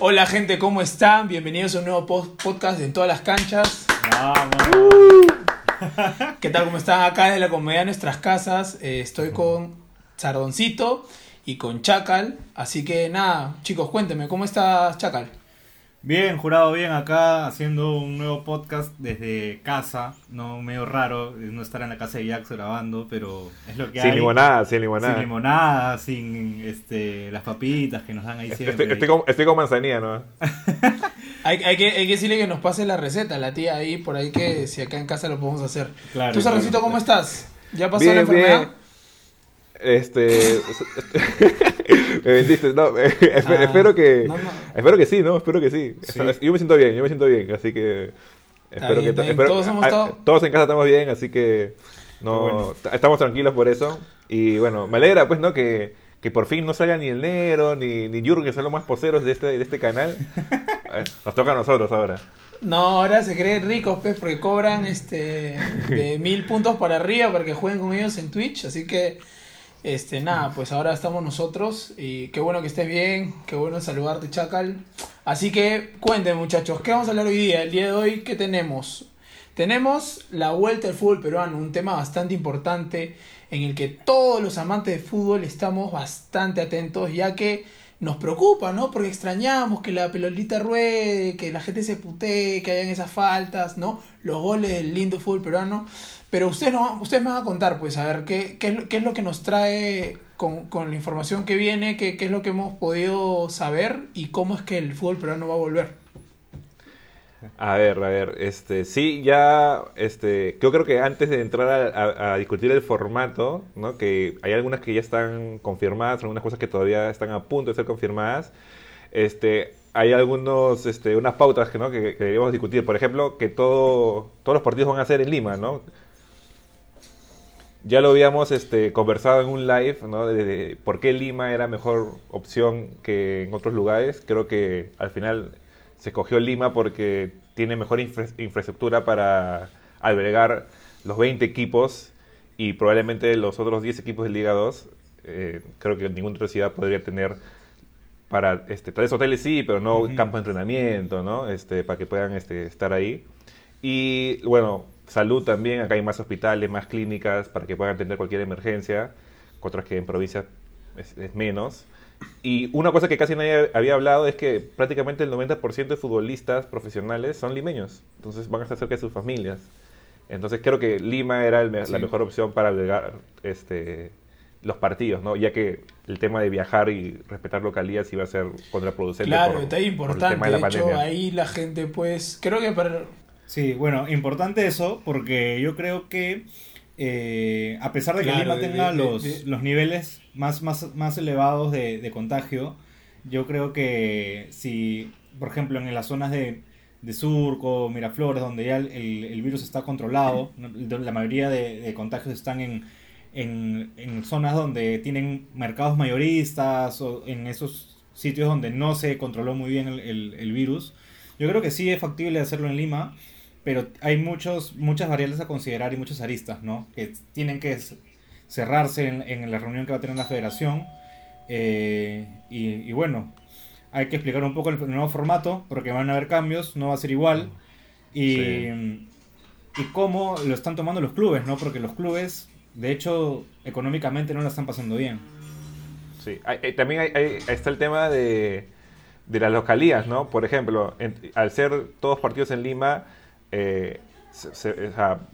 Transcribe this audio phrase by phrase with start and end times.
[0.00, 1.28] Hola gente, ¿cómo están?
[1.28, 2.06] Bienvenidos a un nuevo
[2.36, 3.86] podcast en todas las canchas.
[6.40, 6.66] ¿Qué tal?
[6.66, 7.02] ¿Cómo están?
[7.02, 8.78] Acá de la comedia de nuestras casas.
[8.82, 9.74] Eh, estoy con
[10.16, 11.08] Sardoncito
[11.46, 12.38] y con Chacal.
[12.54, 15.30] Así que nada, chicos, cuéntenme, ¿cómo estás, Chacal?
[16.00, 21.82] Bien, jurado, bien, acá haciendo un nuevo podcast desde casa, no medio raro no estar
[21.82, 24.16] en la casa de Jax grabando, pero es lo que sin hay.
[24.16, 25.98] Limonada, sin limonada, sin limonada.
[25.98, 28.92] Sin este, las papitas que nos dan ahí siempre.
[28.92, 30.22] Estoy, con, manzanilla, ¿no?
[31.42, 34.14] hay, hay, que, hay que decirle que nos pase la receta, la tía ahí, por
[34.14, 35.88] ahí que si acá en casa lo podemos hacer.
[36.12, 37.48] Claro, ¿Tú, Sarroncito, cómo estás?
[37.72, 38.68] ¿Ya pasó la enfermedad?
[39.80, 40.60] Este.
[42.28, 43.02] me vendiste, no, ah,
[43.64, 44.28] espero, que.
[44.74, 45.38] Espero que sí, ¿no?
[45.38, 45.96] Espero que sí.
[46.42, 48.10] Yo me siento bien, yo me siento bien, así que.
[48.70, 49.12] Espero que.
[49.14, 49.66] todos,
[50.24, 51.74] todos en casa estamos bien, así que.
[52.20, 53.98] No, estamos tranquilos por eso.
[54.28, 55.54] Y bueno, me alegra, pues, ¿no?
[55.54, 58.84] Que, que por fin no salga ni el Nero, ni, ni que son los más
[58.84, 60.14] poseros de este, de este canal.
[61.24, 62.20] Nos toca a nosotros ahora.
[62.60, 65.56] No, ahora se creen ricos, pues, porque cobran este
[65.88, 68.66] de mil puntos para arriba para que jueguen con ellos en Twitch.
[68.66, 69.18] Así que
[69.82, 74.28] este, nada, pues ahora estamos nosotros y qué bueno que estés bien, qué bueno saludarte,
[74.28, 74.84] Chacal.
[75.24, 77.62] Así que cuéntenme, muchachos, ¿qué vamos a hablar hoy día?
[77.62, 79.06] El día de hoy, ¿qué tenemos?
[79.54, 83.16] Tenemos la vuelta al fútbol peruano, un tema bastante importante
[83.50, 87.64] en el que todos los amantes de fútbol estamos bastante atentos, ya que
[88.00, 88.90] nos preocupa, ¿no?
[88.90, 93.76] Porque extrañamos que la pelotita ruede, que la gente se putee, que hayan esas faltas,
[93.76, 94.00] ¿no?
[94.22, 95.86] Los goles del lindo fútbol peruano.
[96.30, 99.14] Pero ustedes, no, ustedes me van a contar, pues, a ver, ¿qué, qué, es, lo
[99.14, 102.74] que nos trae con, con la información que viene, qué, qué, es lo que hemos
[102.74, 106.08] podido saber y cómo es que el fútbol peruano va a volver.
[107.56, 112.34] A ver, a ver, este, sí, ya, este, yo creo que antes de entrar a,
[112.34, 113.96] a, discutir el formato, ¿no?
[113.96, 117.76] Que hay algunas que ya están confirmadas, algunas cosas que todavía están a punto de
[117.76, 118.52] ser confirmadas,
[119.12, 121.90] este, hay algunos, este, unas pautas que, ¿no?
[121.90, 122.84] que, que debemos discutir.
[122.84, 125.82] Por ejemplo, que todo, todos los partidos van a ser en Lima, ¿no?
[127.88, 130.26] Ya lo habíamos este, conversado en un live, ¿no?
[130.26, 134.22] De, por qué Lima era mejor opción que en otros lugares.
[134.26, 135.52] Creo que al final
[135.96, 140.66] se escogió Lima porque tiene mejor infraestructura para albergar
[141.06, 142.12] los 20 equipos
[142.58, 144.88] y probablemente los otros 10 equipos de Liga 2.
[145.24, 147.36] Eh, creo que ninguna otra ciudad podría tener
[148.28, 151.48] para este, tres hoteles sí, pero no campo de entrenamiento, ¿no?
[151.48, 153.24] Este, para que puedan este, estar ahí.
[153.80, 158.40] Y bueno, salud también, acá hay más hospitales, más clínicas para que puedan atender cualquier
[158.40, 159.12] emergencia,
[159.60, 160.44] otras que en provincia
[160.96, 161.84] es, menos.
[162.42, 166.66] Y una cosa que casi nadie había hablado es que prácticamente el 90% de futbolistas
[166.66, 169.60] profesionales son limeños, entonces van a estar cerca de sus familias.
[170.28, 174.10] Entonces creo que Lima era la mejor opción para albergar este,
[174.62, 175.36] los partidos, ¿no?
[175.36, 179.30] Ya que el tema de viajar y respetar localías iba a ser contraproducente.
[179.30, 180.50] Claro, está importante.
[180.50, 183.04] de, hecho, ahí la gente, pues, creo que para,
[183.48, 186.44] Sí, bueno, importante eso, porque yo creo que
[186.98, 192.10] eh, a pesar de que Lima tenga los, los, niveles más, más, más elevados de,
[192.12, 192.76] contagio,
[193.24, 196.60] yo creo que si, por ejemplo, en las zonas de,
[197.00, 202.84] de Surco, Miraflores, donde ya el, virus está controlado, la mayoría de, contagios están en,
[203.32, 209.70] en, zonas donde tienen mercados mayoristas o en esos sitios donde no se controló muy
[209.70, 210.94] bien el, el virus.
[211.38, 213.16] Yo creo que sí es factible hacerlo en Lima
[213.64, 216.86] pero hay muchos, muchas variables a considerar y muchas aristas, ¿no?
[216.94, 217.78] Que tienen que
[218.46, 220.86] cerrarse en, la reunión que va a tener la federación.
[221.48, 223.34] Eh, y, bueno,
[223.92, 226.94] hay que explicar un poco el, nuevo formato, porque van a haber cambios, no va
[226.94, 227.50] a ser igual.
[228.14, 228.68] Y,
[229.78, 231.56] y cómo lo están tomando los clubes, ¿no?
[231.56, 235.20] Porque los clubes, de hecho, económicamente no la están pasando bien.
[236.24, 236.40] Sí,
[236.76, 238.68] también hay, está el tema de,
[239.26, 240.30] de las localías, ¿no?
[240.30, 240.96] Por ejemplo,
[241.34, 243.04] al ser todos partidos en Lima,
[243.52, 244.00] eh,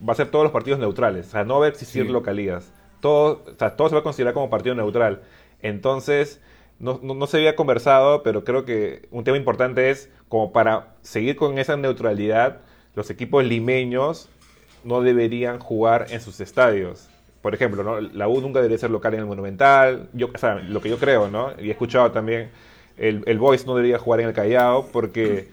[0.06, 2.72] va a ser todos los partidos neutrales, o sea, no va a existir localías.
[3.00, 3.36] Todo,
[3.76, 5.22] todo se va a considerar como partido neutral.
[5.60, 6.40] Entonces,
[6.78, 11.36] no, no, se había conversado, pero creo que un tema importante es como para seguir
[11.36, 12.60] con esa neutralidad,
[12.94, 14.28] los equipos limeños
[14.84, 17.08] no deberían jugar en sus estadios.
[17.42, 20.80] Por ejemplo, la U nunca debería ser local en el Monumental, yo, o sea, lo
[20.80, 21.52] que yo creo, ¿no?
[21.60, 22.50] Y he escuchado también,
[22.96, 25.48] el, el Boys no debería jugar en el Callao porque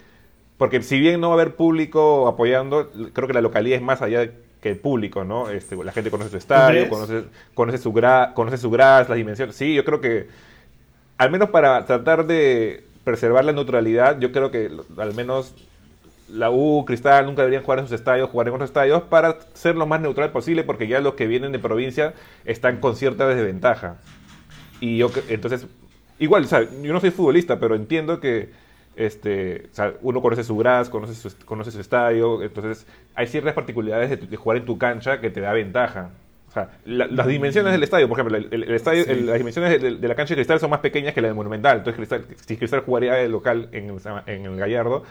[0.61, 4.03] porque si bien no va a haber público apoyando, creo que la localidad es más
[4.03, 4.29] allá
[4.61, 5.49] que el público, ¿no?
[5.49, 7.23] Este, la gente conoce su estadio, conoce,
[7.55, 9.55] conoce, su gra, conoce su gras, las dimensiones.
[9.55, 10.27] Sí, yo creo que,
[11.17, 15.55] al menos para tratar de preservar la neutralidad, yo creo que al menos
[16.29, 19.75] la U, Cristal, nunca deberían jugar en sus estadios, jugar en otros estadios para ser
[19.75, 22.13] lo más neutral posible, porque ya los que vienen de provincia
[22.45, 23.95] están con cierta desventaja.
[24.79, 25.65] Y yo, entonces,
[26.19, 28.70] igual, o sea, yo no soy futbolista, pero entiendo que
[29.05, 33.53] este, o sea, uno conoce su gras, conoce su, conoce su estadio, entonces hay ciertas
[33.53, 36.11] particularidades de, jugar en tu cancha que te da ventaja.
[36.49, 40.33] O sea, las dimensiones del estadio, por ejemplo, el, estadio, las dimensiones de, la cancha
[40.33, 41.77] de Cristal son más pequeñas que la de Monumental.
[41.77, 45.03] Entonces, Cristal, si Cristal jugaría de local en el, en el Gallardo,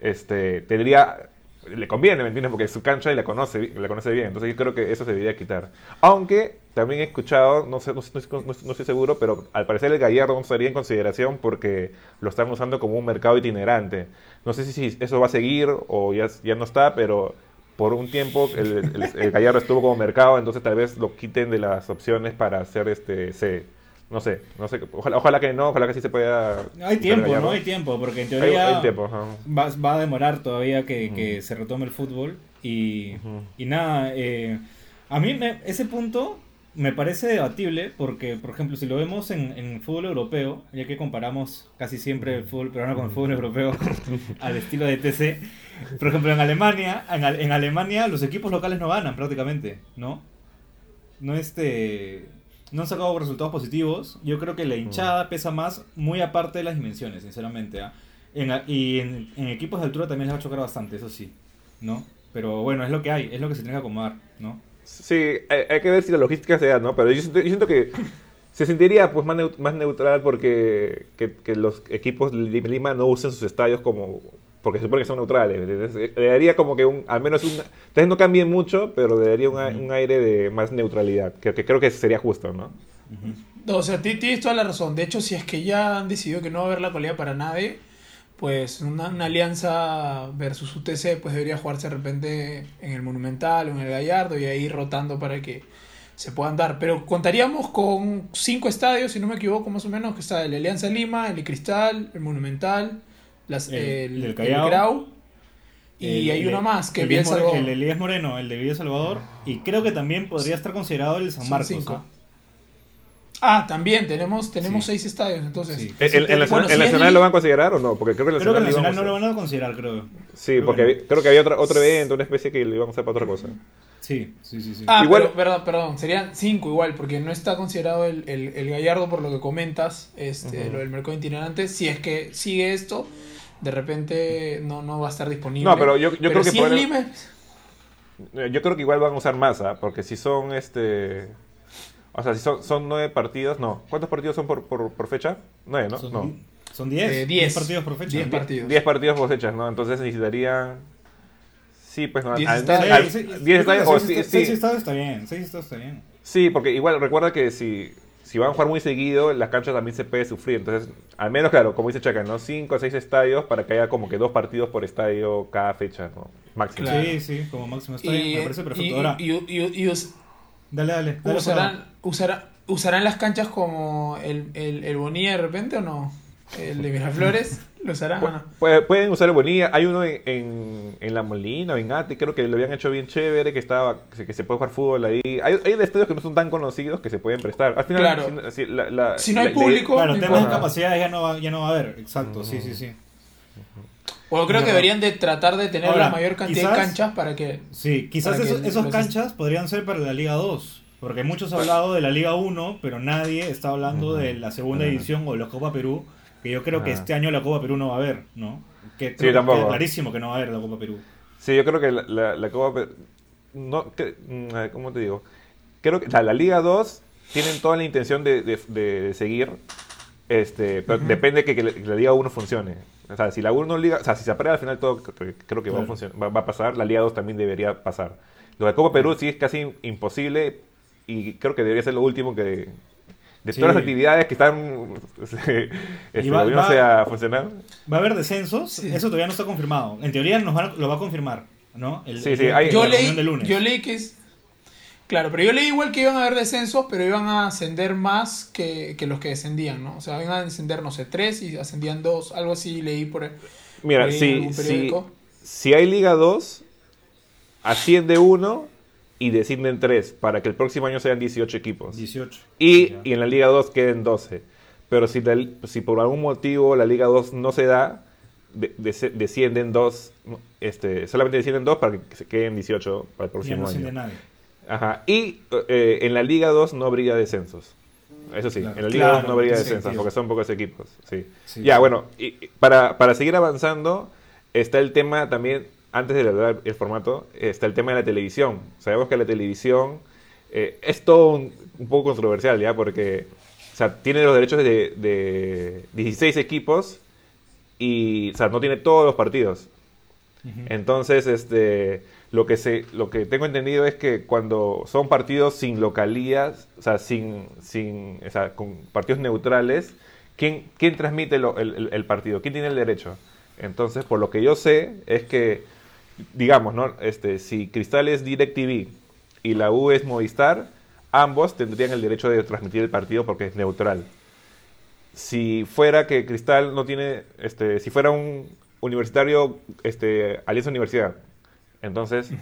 [0.00, 1.28] este, tendría
[1.68, 2.50] le conviene, ¿me entiendes?
[2.50, 4.28] Porque es su cancha y la conoce, la conoce bien.
[4.28, 5.70] Entonces yo creo que eso se debería quitar.
[6.00, 10.40] Aunque también he escuchado, no sé, no, estoy seguro, pero al parecer el Gallardo no
[10.40, 14.08] estaría en consideración porque lo están usando como un mercado itinerante.
[14.44, 17.34] No sé si, eso va a seguir o ya, ya no está, pero
[17.78, 21.60] por un tiempo el, el, Gallardo estuvo como mercado, entonces tal vez lo quiten de
[21.60, 23.64] las opciones para hacer este C.
[24.10, 26.62] No sé, no sé, ojalá, ojalá que no, ojalá que sí se pueda...
[26.82, 27.52] Hay tiempo, ¿no?
[27.52, 28.82] Hay tiempo, porque en teoría
[29.48, 33.16] va, va, a demorar todavía que, que, se retome el fútbol y,
[33.56, 34.58] y nada, eh,
[35.08, 36.38] a mí me, ese punto
[36.76, 40.96] me parece debatible porque, por ejemplo, si lo vemos en, en fútbol europeo, ya que
[40.96, 43.72] comparamos casi siempre el fútbol peruano con el fútbol europeo
[44.40, 48.88] al estilo de TC, por ejemplo, en Alemania, en, en Alemania los equipos locales no
[48.88, 50.22] ganan prácticamente, ¿no?
[51.18, 52.28] No este
[52.72, 54.20] no han sacado resultados positivos.
[54.22, 57.80] Yo creo que la hinchada pesa más, muy aparte de las dimensiones, sinceramente.
[57.80, 57.92] ¿ah?
[58.66, 61.32] y en, equipos de altura también les va a chocar bastante, eso sí,
[61.80, 62.04] ¿no?
[62.34, 64.60] Pero bueno, es lo que hay, es lo que se tiene que acomodar, ¿no?
[64.86, 66.94] Sí, hay, que ver si la logística se da, ¿no?
[66.94, 67.90] Pero yo siento, que
[68.52, 73.42] se sentiría pues más, más neutral porque que, los equipos de Lima no usen sus
[73.42, 74.20] estadios como
[74.62, 75.92] porque se supone que son neutrales.
[75.94, 79.50] Le daría como que un, al menos un, entonces no cambien mucho, pero le daría
[79.50, 82.72] un, aire de más neutralidad, que, creo que sería justo, ¿no?
[83.68, 84.94] O sea, tienes toda la razón.
[84.94, 87.16] De hecho, si es que ya han decidido que no va a haber la cualidad
[87.16, 87.78] para nadie,
[88.36, 93.80] pues una, alianza versus UTC pues debería jugarse de repente en el Monumental o en
[93.80, 95.64] el Gallardo y ahí rotando para que
[96.14, 96.78] se puedan dar.
[96.78, 100.54] Pero contaríamos con cinco estadios, si no me equivoco, más o menos, que está el
[100.54, 103.02] Alianza Lima, el Cristal, el Monumental,
[103.48, 105.08] las, el, el, Grau.
[105.98, 109.20] Y hay uno más, que el, Elías Moreno, el de Villa Salvador.
[109.46, 111.86] Y creo que también podría estar considerado el San Marcos.
[113.40, 115.92] Ah, también tenemos tenemos seis estadios, entonces.
[115.98, 117.96] ¿El, Nacional lo van a considerar o no?
[117.96, 120.06] Porque creo que el Nacional, no lo van a considerar, creo.
[120.34, 123.04] Sí, porque creo que había otro, otro evento, una especie que lo iban a hacer
[123.04, 123.48] para otra cosa.
[124.00, 124.74] Sí, sí, sí.
[124.74, 124.84] sí.
[124.86, 129.20] Ah, igual, perdón, perdón, serían cinco igual, porque no está considerado el, el, Gallardo por
[129.20, 131.66] lo que comentas, este, lo del mercado itinerante.
[131.68, 133.06] Si es que sigue esto,
[133.60, 135.68] de repente no, no va a estar disponible.
[135.68, 136.52] No, pero yo, yo creo que
[138.50, 141.28] Yo creo que igual van a usar masa, porque si son este.
[142.16, 143.82] O sea, si son, son nueve partidos, no.
[143.90, 145.36] ¿Cuántos partidos son por, por, por fecha?
[145.66, 145.98] Nueve, ¿no?
[145.98, 146.32] Son, no.
[146.72, 147.12] Son diez.
[147.12, 147.54] Eh, diez.
[147.54, 148.16] partidos por fecha.
[148.16, 148.68] Diez partidos.
[148.68, 149.68] Diez partidos por fecha, ¿no?
[149.68, 150.76] Entonces necesitarían.
[151.86, 152.34] Sí, pues no.
[152.34, 153.44] Diez estadios.
[153.44, 154.02] Diez estadios.
[154.02, 155.26] Seis estados está bien.
[155.26, 156.02] Seis estados está bien.
[156.22, 157.92] Sí, porque igual recuerda que si
[158.26, 160.56] si van a jugar muy seguido, las canchas también se puede sufrir.
[160.56, 162.40] Entonces, al menos, claro, como dice Chaca, ¿no?
[162.40, 166.10] Cinco o seis estadios para que haya como que dos partidos por estadio cada fecha,
[166.16, 166.28] ¿no?
[166.56, 166.88] Máximo.
[166.88, 168.18] Sí, sí, como máximo estadio.
[168.18, 168.96] Y, me parece perfecto.
[168.96, 169.86] Ahora, y,
[170.70, 171.20] dale, dale.
[171.24, 171.84] usarán,
[172.68, 176.12] ¿Usarán las canchas como el, el, el Bonilla de repente o no?
[176.58, 177.60] El de Miraflores.
[177.84, 179.70] ¿Lo usarán Pueden usar el Bonilla.
[179.72, 183.06] Hay uno en, en, La Molina o en Ati, creo que lo habían hecho bien
[183.06, 185.20] chévere, que estaba que se puede jugar fútbol ahí.
[185.24, 187.74] Hay, hay estadios que no son tan conocidos que se pueden prestar.
[187.78, 188.50] Al final, claro.
[188.50, 189.94] si, no hay público...
[189.94, 191.96] Claro, temas de capacidad ya no, va, ya no va a haber.
[191.98, 192.92] Exacto, sí, sí, sí.
[194.28, 197.60] O creo que deberían de tratar de tener la mayor cantidad de canchas para que...
[197.70, 200.82] Sí, quizás esos, canchas podrían ser para la Liga 2.
[200.98, 204.84] Porque muchos han hablado de la Liga 1, pero nadie está hablando de la segunda
[204.84, 206.04] edición o de la Copa Perú
[206.46, 208.62] que yo creo que este año la Copa Perú no va a haber, ¿no?
[208.98, 209.68] Que sí, tampoco.
[209.68, 210.98] clarísimo que no va a haber la Copa Perú.
[211.38, 212.94] Sí, yo creo que la, la, Copa Perú...
[213.52, 213.92] No,
[214.28, 215.22] mm, ¿Cómo te digo?
[215.80, 219.50] Creo que la Liga 2 tienen toda la intención de, de, seguir,
[220.28, 222.74] este, pero depende que, que, la Liga 1 funcione.
[223.08, 225.62] O sea, si la 1 Liga, o sea, si se aprea al final todo, creo
[225.62, 228.16] que va, a funcionar, va, a pasar, la Liga 2 también debería pasar.
[228.58, 230.60] Lo de Copa Perú sí es casi imposible
[231.06, 232.68] y creo que debería ser lo último que,
[233.46, 235.70] de todas las actividades que están este,
[236.30, 237.48] va, a funcionar.
[237.90, 239.98] Va a haber descensos, eso todavía no está confirmado.
[240.02, 242.02] En teoría nos lo va a confirmar, ¿no?
[242.06, 243.14] sí, sí, yo, leí,
[243.44, 244.15] yo leí que es...
[245.06, 248.44] Claro, pero yo leí igual que iban a haber descensos, pero iban a ascender más
[248.44, 249.96] que, los que descendían, ¿no?
[249.96, 253.30] O sea, iban a descender, no sé, tres y ascendían dos, algo así leí por,
[253.82, 254.50] Mira, si,
[255.42, 256.64] si hay Liga 2,
[257.62, 258.66] asciende uno
[259.18, 261.96] y descienden 3 para que el próximo año sean 18 equipos.
[261.96, 262.40] 18.
[262.58, 264.42] Y, y en la Liga 2 queden 12.
[264.88, 265.22] Pero si,
[265.64, 268.04] si por algún motivo la Liga 2 no se da,
[268.52, 270.12] descienden 2,
[270.60, 273.92] este, solamente descienden 2 para que se queden 18 para el próximo ya no año.
[273.92, 274.14] Nadie.
[274.68, 275.02] Ajá.
[275.06, 277.74] Y eh, en la Liga 2 no habría descensos.
[278.34, 280.88] Eso sí, en la Liga 2 no habría descensos porque son pocos equipos.
[281.08, 281.26] Sí.
[281.62, 284.10] ya, bueno, y para, para seguir avanzando,
[284.52, 288.60] está el tema también, antes de hablar el formato, está el tema de la televisión.
[288.80, 290.00] Sabemos que la televisión
[290.50, 291.52] eh, es todo un,
[291.88, 292.74] poco controversial, ¿ya?
[292.74, 293.26] Porque
[293.72, 296.98] o sea, tiene los derechos de, de 16 equipos
[297.78, 299.68] y o sea, no tiene todos los partidos.
[300.68, 302.02] Entonces, este,
[302.32, 306.82] lo que se, lo que tengo entendido es que cuando son partidos sin localías, o
[306.82, 309.94] sea, sin, sin, o sea, con partidos neutrales,
[310.36, 312.42] ¿quién, quién transmite el, el, partido?
[312.42, 313.16] ¿Quién tiene el derecho?
[313.58, 315.62] Entonces, por lo que yo sé, es que,
[316.34, 316.94] digamos, ¿no?
[317.00, 318.88] Este, si Cristal es DirecTV
[319.42, 320.70] y la U es Movistar,
[321.12, 324.04] ambos tendrían el derecho de transmitir el partido porque es neutral.
[325.14, 328.48] Si fuera que Cristal no tiene, este, si fuera un
[328.80, 331.16] universitario, este, Alianza Universidad,
[331.82, 332.32] entonces,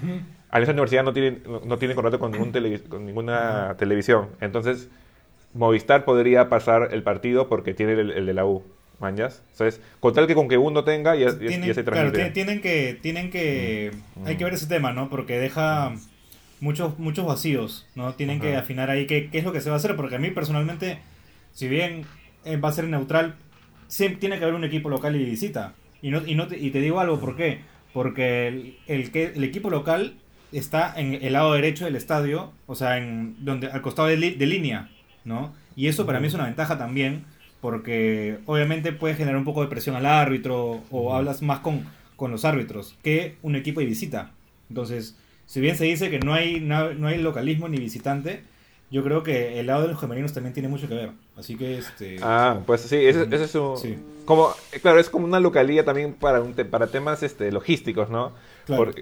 [0.51, 2.53] Alianza Universidad no tiene, no, tiene contrato con, ningún
[2.89, 4.29] con ninguna televisión.
[4.41, 4.89] Entonces,
[5.53, 8.63] Movistar podría pasar el partido porque tiene el, de la U.
[9.01, 9.43] ¿Mañas?
[9.51, 12.17] Entonces, con tal que con que uno tenga, ya, ya, se transmite.
[12.17, 14.27] Claro, tienen que, tienen que, mm.
[14.27, 15.11] hay que ver ese tema, ¿no?
[15.11, 15.93] Porque deja
[16.61, 18.15] muchos, muchos vacíos, ¿no?
[18.15, 20.19] Tienen que afinar ahí qué, qué, es lo que se va a hacer, porque a
[20.21, 20.99] mí personalmente,
[21.53, 22.07] si bien
[22.45, 23.35] eh, va a ser neutral,
[23.89, 25.75] siempre tiene que haber un equipo local y visita.
[26.01, 27.63] Y, no, y, no te, y te digo algo, ¿por qué?
[27.95, 30.17] Porque el, el, el equipo local
[30.53, 34.47] está en el lado derecho del estadio, o sea, en donde al costado de, de
[34.47, 34.91] línea,
[35.25, 35.55] ¿no?
[35.77, 37.25] Y eso para mí es una ventaja también,
[37.61, 41.85] porque obviamente puede generar un poco de presión al árbitro o hablas más con,
[42.17, 44.33] con los árbitros que un equipo de visita.
[44.69, 48.43] Entonces, si bien se dice que no hay, no, no hay localismo ni visitante,
[48.91, 51.11] yo creo que el lado de los gemelinos también tiene mucho que ver.
[51.37, 52.19] Así que este.
[52.23, 53.77] Ah, pues sí, ese, es un.
[54.25, 58.33] Como, claro, es como una localía también para, un para temas este, logísticos, ¿no?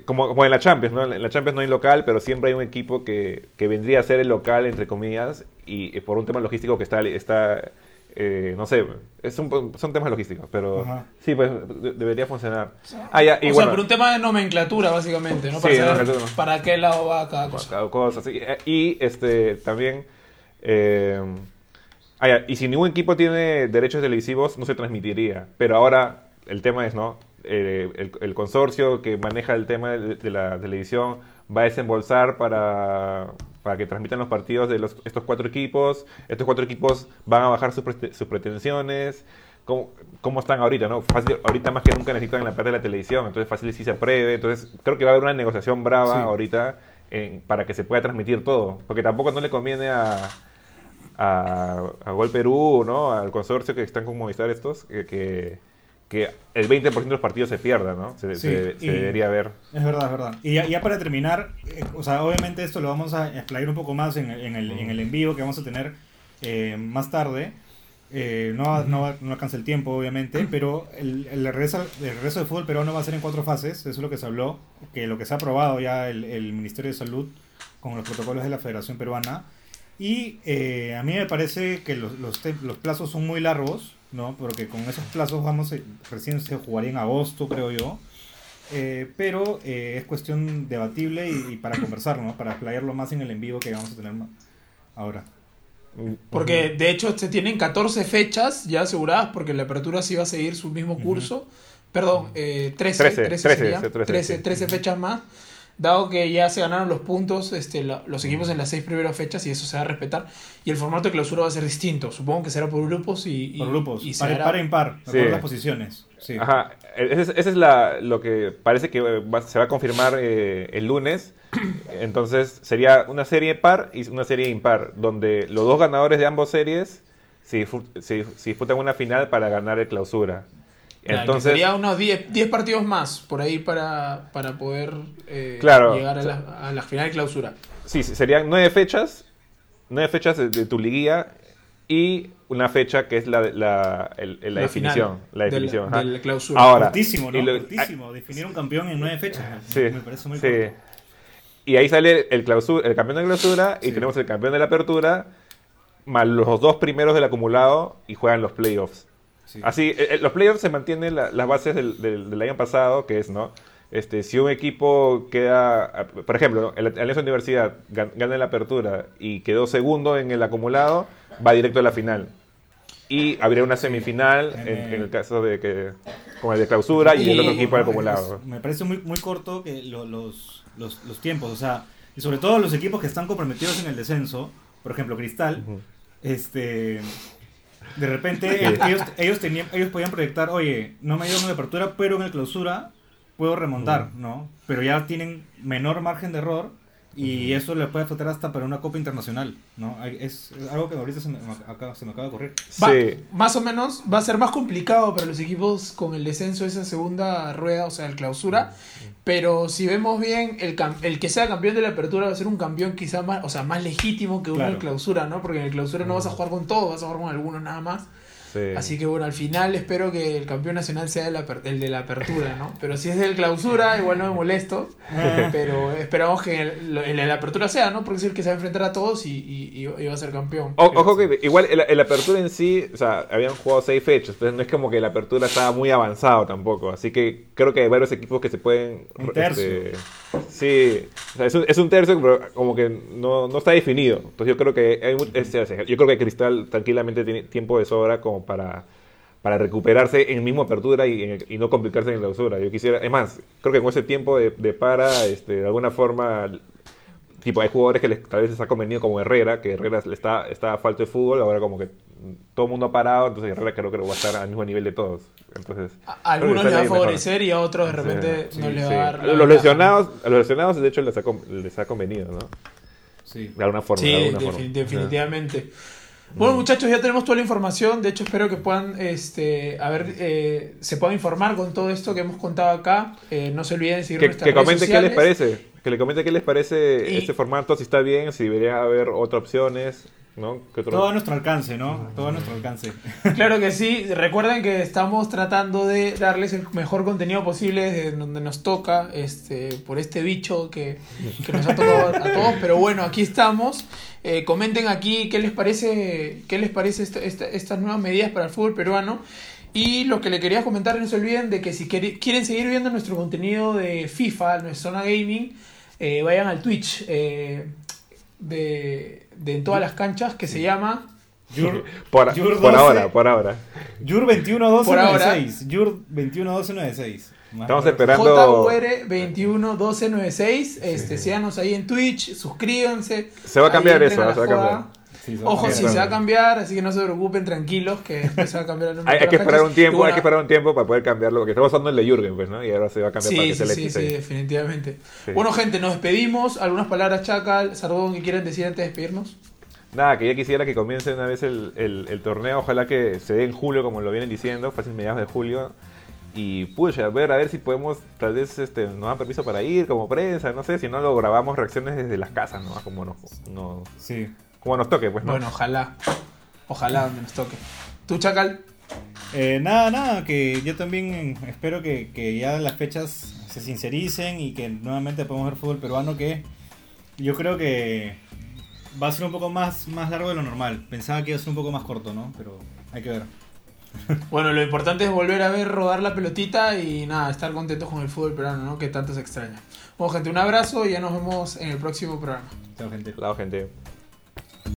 [0.05, 1.13] como, como en la Champions, ¿no?
[1.13, 4.03] En la Champions no hay local, pero siempre hay un equipo que, que vendría a
[4.03, 7.71] ser el local, entre comillas, y, por un tema logístico que está, está
[8.15, 8.85] eh, no sé,
[9.23, 10.85] es un, son temas logísticos, pero
[11.21, 11.51] sí, pues
[11.97, 12.73] debería funcionar.
[13.11, 15.61] Ah, ya, y o sea, por un tema de nomenclatura, básicamente, ¿no?
[15.61, 17.49] Para saber para qué lado va cada
[17.91, 18.23] cosa.
[18.27, 20.05] Eh, Y este, también,
[20.61, 21.23] eh,
[22.21, 25.47] ah, y si ningún equipo tiene derechos televisivos, no se transmitiría.
[25.57, 27.19] Pero ahora el tema es, ¿no?
[27.45, 31.19] el, el, consorcio que maneja el tema de la televisión
[31.55, 36.07] va a desembolsar para para que transmitan los partidos de los, estos cuatro equipos.
[36.29, 39.25] Estos cuatro equipos van a bajar sus, sus pretensiones.
[39.65, 39.91] ¿Cómo,
[40.21, 40.89] ¿Cómo, están ahorita?
[40.89, 41.03] ¿no?
[41.03, 43.93] Fácil, ahorita más que nunca necesitan la parte de la televisión, entonces fácil si se
[43.93, 44.35] apruebe.
[44.35, 46.79] Entonces creo que va a haber una negociación brava ahorita
[47.47, 48.79] para que se pueda transmitir todo.
[48.87, 50.31] Porque tampoco no le conviene a,
[51.17, 53.13] a, a Gol Perú, ¿no?
[53.13, 55.72] al consorcio que están con Movistar estos, que que
[56.55, 58.17] el 20% de los partidos se pierda, ¿no?
[58.19, 58.29] Se,
[58.79, 59.53] debería ver.
[59.73, 60.39] Es verdad, es verdad.
[60.43, 63.95] Y ya, para terminar, eh, o sea, obviamente esto lo vamos a explayar un poco
[63.95, 65.95] más en, en, el, en el en vivo que vamos a tener
[66.43, 67.53] eh, más tarde.
[68.11, 72.47] Eh, no, no, no, alcanza el tiempo, obviamente, pero el, el, regreso, el regreso de
[72.47, 74.59] fútbol peruano va a ser en cuatro fases, eso es lo que se habló,
[74.93, 77.29] que lo que se ha aprobado ya el, el Ministerio de Salud
[77.81, 79.45] con los protocolos de la Federación Peruana.
[79.99, 80.41] Y
[80.95, 84.37] a mí me parece que los, los, los plazos son muy largos, ¿no?
[84.37, 85.75] Porque con esos plazos vamos,
[86.11, 87.99] recién se jugaría en agosto, creo yo.
[88.75, 92.37] Eh, pero eh, es cuestión debatible y, para conversar, ¿no?
[92.37, 94.13] Para explayarlo más en el en vivo que vamos a tener
[94.97, 95.25] ahora.
[96.31, 100.27] Porque de hecho se tienen 14 fechas ya aseguradas porque la apertura sí va a
[100.27, 101.47] seguir su mismo curso.
[101.93, 105.21] Perdón, eh, 13, 13, 13, fechas más
[105.79, 109.47] dado que ya se ganaron los puntos este, los equipos en las seis primeras fechas
[109.47, 110.27] y eso se va a respetar.
[110.65, 112.13] Y el formato de clausura va a ser distinto.
[112.13, 113.55] Supongo que será por grupos y.
[113.59, 114.05] por grupos.
[114.05, 116.07] Y para, para impar, por las posiciones.
[116.19, 116.37] Sí.
[116.39, 116.73] Ajá.
[116.97, 119.01] Ese es, la, lo que parece que
[119.47, 121.35] se va a confirmar eh, el lunes.
[122.01, 126.51] Entonces sería una serie par y una serie impar, donde los dos ganadores de ambas
[126.51, 127.03] series
[127.43, 127.67] se,
[128.01, 130.45] se disputan una final para ganar el clausura.
[131.05, 134.95] Entonces, sería unos 10 partidos más por ahí para, para poder
[135.27, 137.55] eh, llegar a la, a la, final de clausura.
[137.85, 139.25] Sí, serían nueve fechas,
[139.89, 141.29] nueve fechas de, tu liguilla
[141.89, 145.21] y una fecha que es la, la, la, definición.
[145.33, 145.91] la definición.
[145.91, 146.61] De la, clausura.
[146.61, 147.45] Ahora, Cortísimo, ¿no?
[147.45, 148.13] Cortísimo.
[148.13, 149.45] Definir un campeón en nueve fechas.
[149.69, 150.49] Sí, me parece muy sí.
[151.65, 154.67] Y ahí sale el, clausura, el campeón de clausura y tenemos el campeón de la
[154.67, 155.27] apertura
[156.05, 159.07] más los dos primeros del acumulado y juegan los playoffs.
[159.63, 163.29] Así, eh, eh, los playoffs se mantienen las bases del, del, año pasado, que es,
[163.29, 163.53] ¿no?
[163.91, 169.41] Este, si un equipo queda, ah, por ejemplo, en la Universidad gana la apertura y
[169.41, 171.07] quedó segundo en el acumulado,
[171.47, 172.29] va directo a la final.
[173.11, 175.91] Y habría una semifinal en, el caso de que,
[176.41, 178.41] con el de clausura y, el otro equipo del acumulado.
[178.47, 181.85] Me parece muy, muy corto que los, los, los, tiempos, o sea,
[182.17, 184.51] y sobre todo los equipos que están comprometidos en el descenso,
[184.83, 185.63] por ejemplo, Cristal,
[186.23, 187.03] este,
[187.97, 192.17] de repente ellos, ellos, tenían, ellos podían proyectar, oye, no me dieron de apertura, pero
[192.17, 192.91] en el clausura
[193.37, 194.49] puedo remontar, ¿no?
[194.67, 196.73] Pero ya tienen menor margen de error
[197.15, 199.97] y eso le puede afectar hasta para una Copa Internacional, ¿no?
[200.05, 202.55] Es algo que ahorita se me, acaba, se me acaba de ocurrir.
[202.71, 203.25] Sí.
[203.33, 206.71] más o menos va a ser más complicado para los equipos con el descenso de
[206.71, 208.75] esa segunda rueda, o sea, el clausura.
[209.25, 212.47] Pero si vemos bien, el, el que sea campeón de la apertura va a ser
[212.47, 215.43] un campeón quizá más, o sea, más legítimo que uno en clausura, ¿no?
[215.43, 217.63] Porque en el clausura no vas a jugar con todos, vas a jugar con algunos
[217.63, 218.05] nada más.
[218.77, 222.57] Así que bueno, al final espero que el campeón nacional sea el, de la apertura,
[222.59, 222.75] ¿no?
[222.81, 224.89] Pero si es del clausura, igual no me molesto.
[225.11, 225.49] Ah.
[225.53, 228.05] pero esperamos que el, de la apertura sea, ¿no?
[228.05, 230.75] Porque es el que se va a enfrentar a todos y, va a ser campeón.
[230.77, 234.63] ojo que igual el, apertura en sí, o sea, habían jugado seis fechas, entonces no
[234.63, 236.91] es como que la apertura estaba muy avanzado tampoco.
[236.91, 239.07] Así que creo que hay varios equipos que se pueden.
[239.19, 239.65] Un tercio.
[239.65, 239.93] Este,
[240.49, 244.19] sí, o sea, es, un, es, un, tercio, pero como que no, no está definido.
[244.19, 245.17] Entonces yo creo que hay,
[245.87, 248.85] yo creo que Cristal tranquilamente tiene tiempo de sobra como para,
[249.43, 252.59] para recuperarse en mismo apertura y, no complicarse en clausura.
[252.61, 256.51] Yo quisiera, es más, creo que con ese tiempo de, para, este, de alguna forma,
[257.43, 260.15] tipo, hay jugadores que les, tal vez les ha convenido como Herrera, que Herrera le
[260.15, 261.89] está, está a falta de fútbol, ahora como que
[262.55, 264.85] todo el mundo ha parado, entonces Herrera creo que va a estar al mismo nivel
[264.85, 265.23] de todos.
[265.57, 268.91] Entonces, a algunos les va a favorecer y a otros de repente no les va
[268.91, 269.25] a dar.
[269.25, 272.39] los lesionados, a los lesionados de hecho les ha, les ha convenido, ¿no?
[273.25, 273.49] Sí.
[273.57, 274.03] De alguna forma.
[274.03, 274.31] Sí,
[274.73, 275.71] definitivamente.
[276.35, 278.03] Bueno, muchachos, ya tenemos toda la información.
[278.03, 282.15] De hecho, espero que puedan, este, a ver, eh, se puedan informar con todo esto
[282.15, 283.17] que hemos contado acá.
[283.31, 285.59] Eh, no se olviden de seguir que, nuestras que comente qué les parece.
[285.83, 289.43] Que le comente qué les parece este formato, si está bien, si debería haber otras
[289.43, 290.07] opciones.
[290.37, 290.63] ¿No?
[290.75, 292.11] Todo a nuestro alcance, ¿no?
[292.17, 292.93] Todo a nuestro alcance.
[293.35, 294.05] Claro que sí.
[294.05, 299.75] Recuerden que estamos tratando de darles el mejor contenido posible desde donde nos toca, este,
[299.87, 300.99] por este bicho que,
[301.45, 302.55] que nos ha tocado a todos.
[302.61, 303.85] Pero bueno, aquí estamos.
[304.25, 308.75] Eh, comenten aquí qué les parece, qué les parece estas nuevas medidas para el fútbol
[308.75, 309.21] peruano.
[309.75, 312.91] Y lo que le quería comentar, no se olviden de que si quieren seguir viendo
[312.91, 315.57] nuestro contenido de FIFA, nuestra zona gaming,
[315.99, 317.67] eh, vayan al Twitch eh,
[318.39, 321.07] de, de en todas las canchas que se llama
[322.11, 322.29] por,
[322.75, 323.57] ahora, por ahora.
[324.01, 325.69] Yur 211296.
[325.69, 327.33] Yur 211296.
[327.61, 328.25] Estamos esperando.
[328.25, 330.81] JUR 211296.
[330.83, 333.31] Este, síganos ahí en Twitch, suscríbanse.
[333.45, 334.85] Se va a cambiar eso, se va a cambiar.
[335.45, 338.65] Ojo, sí, se va a cambiar, así que no se preocupen, tranquilos, que se va
[338.65, 339.19] a cambiar el nombre.
[339.19, 341.73] hay, que esperar un tiempo, hay que esperar un tiempo para poder cambiarlo, porque estamos
[341.73, 342.65] usando el de Jürgen, pues, ¿no?
[342.65, 344.99] Y ahora se va a cambiar para que sea el Sí, sí, definitivamente.
[345.35, 346.57] Bueno, gente, nos despedimos.
[346.57, 349.37] ¿Algunas palabras, Chacal, Sardón, que quieren decir antes de despedirnos?
[349.95, 353.45] Nada, que ya quisiera que comience una vez el, el, torneo, ojalá que se dé
[353.45, 355.73] en julio, como lo vienen diciendo, fácil mediados de julio.
[356.35, 359.63] Y pucha, a ver, a ver si podemos, tal vez este, nos dan permiso para
[359.63, 362.75] ir como prensa, no sé, si no lo grabamos reacciones desde las casas, ¿no?
[362.83, 363.17] Como nos,
[363.51, 364.29] no, sí.
[364.63, 365.33] Como nos toque, pues, ¿no?
[365.33, 365.97] Bueno, ojalá,
[366.69, 367.57] ojalá donde nos toque.
[368.07, 368.61] ¿Tú, Chacal?
[369.35, 373.11] Eh, nada, nada, que yo también espero que, que ya las fechas
[373.49, 376.45] se sincericen y que nuevamente podamos ver fútbol peruano que
[377.19, 378.17] yo creo que
[379.03, 380.87] va a ser un poco más, más largo de lo normal.
[380.89, 382.33] Pensaba que iba a ser un poco más corto, ¿no?
[382.37, 382.59] Pero
[382.93, 383.23] hay que ver.
[384.31, 388.01] Bueno, lo importante es volver a ver rodar la pelotita y nada, estar contentos con
[388.01, 388.79] el fútbol peruano, ¿no?
[388.79, 389.61] Que tanto se extraña.
[389.99, 392.49] Bueno, gente, un abrazo y ya nos vemos en el próximo programa.
[392.79, 393.15] Chao, gente.
[393.15, 393.92] Chao, gente.